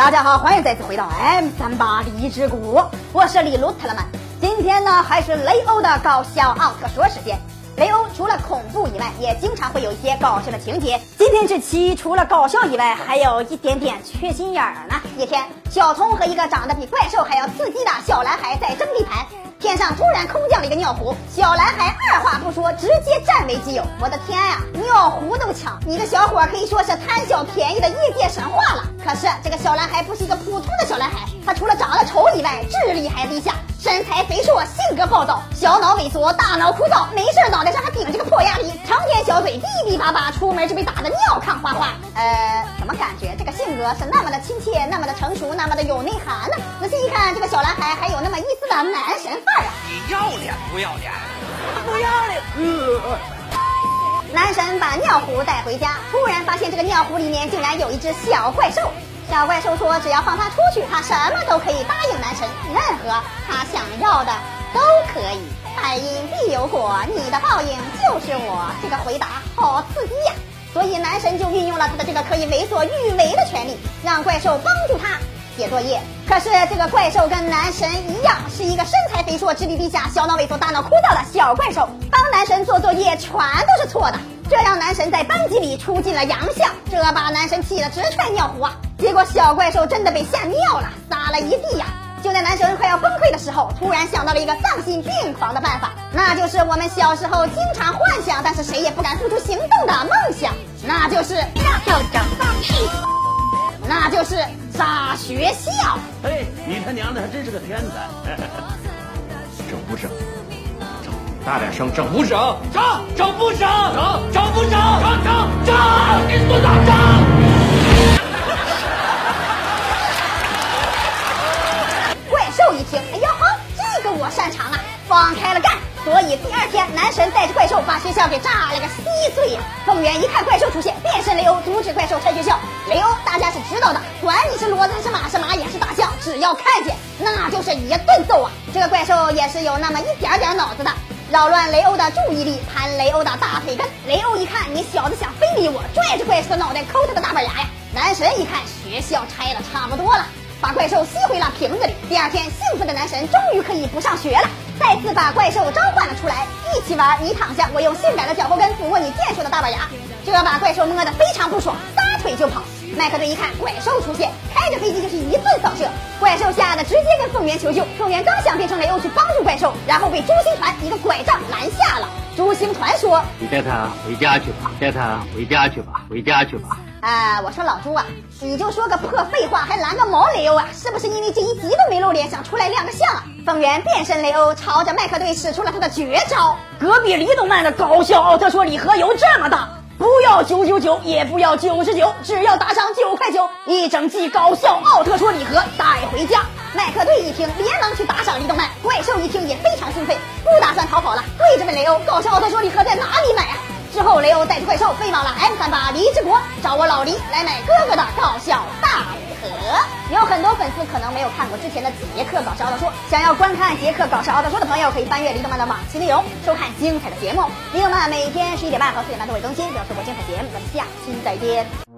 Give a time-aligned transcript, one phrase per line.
[0.00, 4.02] 大家好，欢迎再次回到 M 三八励志谷，我是李鲁特了们。
[4.40, 7.38] 今天呢，还是雷欧的搞笑奥特说时间。
[7.80, 11.00] 雷欧除了恐怖以外，也经常会有一些搞笑的情节。
[11.16, 15.00] 今天这期除了搞笑以外，还有一点点缺心眼儿呢。
[15.16, 19.24] 一天，小聪和一个长得比怪兽还要刺激的小男孩在争地盘。
[19.58, 23.82] 天上突然空降了一个尿壶，小男孩二话不说，直接占为己有。
[23.98, 25.80] 我的天呀，尿壶都抢！
[25.86, 28.84] 你这小伙可以说是贪小便宜的业界神话了。
[29.02, 41.88] 可是这个小男孩不是一个普通的小男孩，他除了长得丑以外，智力还低下，身材肥硕，性格暴躁，小脑萎缩，大脑枯燥，没事脑袋上还顶着个破鸭梨，成天小嘴哔哔叭叭，出门就被打得尿炕哗哗。
[42.14, 46.56] 呃，怎么感觉这个性格是那么的亲切，那么的成熟，那么的有内涵呢？
[46.78, 49.72] 仔细一看，这个小男孩还有那么一丝的男神范儿啊！
[49.88, 51.10] 你要脸不要脸？
[51.86, 52.42] 不要脸！
[54.34, 58.92] 男神把尿壶带回家，突然发现这个尿壶里面竟然有一只小怪兽。
[59.30, 64.32] 小怪兽说：“只要放他出去，他什么都可以答应男神，任何他想要的
[64.74, 64.80] 都
[65.14, 65.40] 可以。
[65.80, 70.32] 百因必有果，你的报应就是我。”这个回答好刺激呀！
[70.74, 75.16] 所以男神就运用了他的这个可以为所欲为的权利，让怪兽帮助他
[75.56, 76.00] 写作业。
[76.28, 84.18] 可是这个怪兽跟男神一样，是一个身材肥硕、智力低下、小脑萎缩、大脑枯燥的小怪兽，帮男神做作业全都是错的，
[84.50, 88.74] 这让男神在班级里出尽了洋相，这把男神气得直踹尿壶啊！
[89.00, 91.86] 结果小怪兽真的被吓尿了，撒了一地呀！
[92.22, 100.52] 就在男神快要崩溃的时候，突然想到了一个丧心病狂的办法，那就是我们小时候经常幻想，但是谁也不敢付出行动的梦想，
[100.86, 102.74] 那就是校长放屁，
[103.88, 104.36] 那就是
[104.76, 105.98] 炸学校。
[106.22, 108.36] 嘿，你他娘的还真是个天才！
[109.70, 110.10] 整不整？
[111.02, 111.14] 整，
[111.46, 112.38] 大点声，整不整？
[112.70, 112.82] 整，
[113.16, 113.60] 整不整？
[113.60, 114.70] 整，整不整？
[114.70, 115.74] 整整整！
[116.28, 116.89] 你孙子
[124.30, 125.72] 擅长啊，放开了干。
[126.02, 129.60] 所以第二天，男神带着怪兽把学校给炸了个稀碎呀。
[129.84, 132.58] 凤元一看怪兽出现，变身雷欧阻止怪兽拆学校。
[132.88, 138.50] 雷欧大家是知道的，管你是骡子是马是马也是大象，只要看见那就是一顿揍啊。
[138.72, 140.90] 这个怪兽也是有那么一点点脑子的，
[141.30, 143.86] 扰乱雷欧的注意力，盘雷欧的大腿根。
[144.06, 147.66] 雷欧一看你小子想非礼我，拽着怪兽的脑袋抠他的大板牙呀。
[147.92, 150.24] 男神一看学校拆了差不多了。
[150.60, 151.94] 把怪兽吸回了瓶子里。
[152.08, 154.48] 第二天，兴奋的男神终于可以不上学了，
[154.78, 157.18] 再次把怪兽召唤了出来，一起玩。
[157.22, 159.88] 你躺下，我用性感的脚后跟抚摸你健硕的大板牙，
[160.24, 162.62] 这把怪兽摸得非常不爽，撒腿就跑。
[162.96, 165.88] 麦克队一看怪兽出现，开着飞机就是一顿扫射，
[166.18, 167.86] 怪兽吓得直接跟凤元求救。
[167.96, 172.08] 凤元刚想变成雷欧去帮助怪兽，然后被朱星团一个拐杖拦下了。
[172.36, 178.04] 朱星团说：“你带他回家去吧，带他回家去吧，回家去吧。”啊，我说老朱啊，
[178.40, 180.68] 你就说个破废话，还拦个毛雷欧啊？
[180.74, 183.24] 是不是因为这一集都没露脸，想出来亮个相啊？
[183.46, 186.58] 方圆变身雷欧，朝着麦克队使出了他的绝招。
[186.78, 196.42] 隔壁李动漫的搞笑奥特说礼盒有这么大，不要九九九，也不要九十九，只要打赏九块九，一整季搞笑奥特说礼盒带回家。
[196.74, 198.68] 麦克队一听，连忙去打赏李动漫。
[198.82, 203.56] 怪兽一听也非常兴奋，不打算逃跑了，对着问雷欧：搞笑奥特说礼盒在哪里买啊？
[203.92, 206.39] 之后，雷欧带着怪兽飞往了 M 三八离之国，
[206.74, 209.48] 我老黎来买哥哥的搞笑大礼盒。
[210.14, 217.44] 有很多粉丝可能没有看过之前的杰克搞笑奥特说，想要观看杰克搞笑奥特说的朋友，可以翻阅李动漫的往期内容，收看精彩的节目。
[217.72, 220.48] 李动漫每天十一点半和四点半都会更新，不要错过精彩节目。
[220.52, 221.89] 咱们下期再见。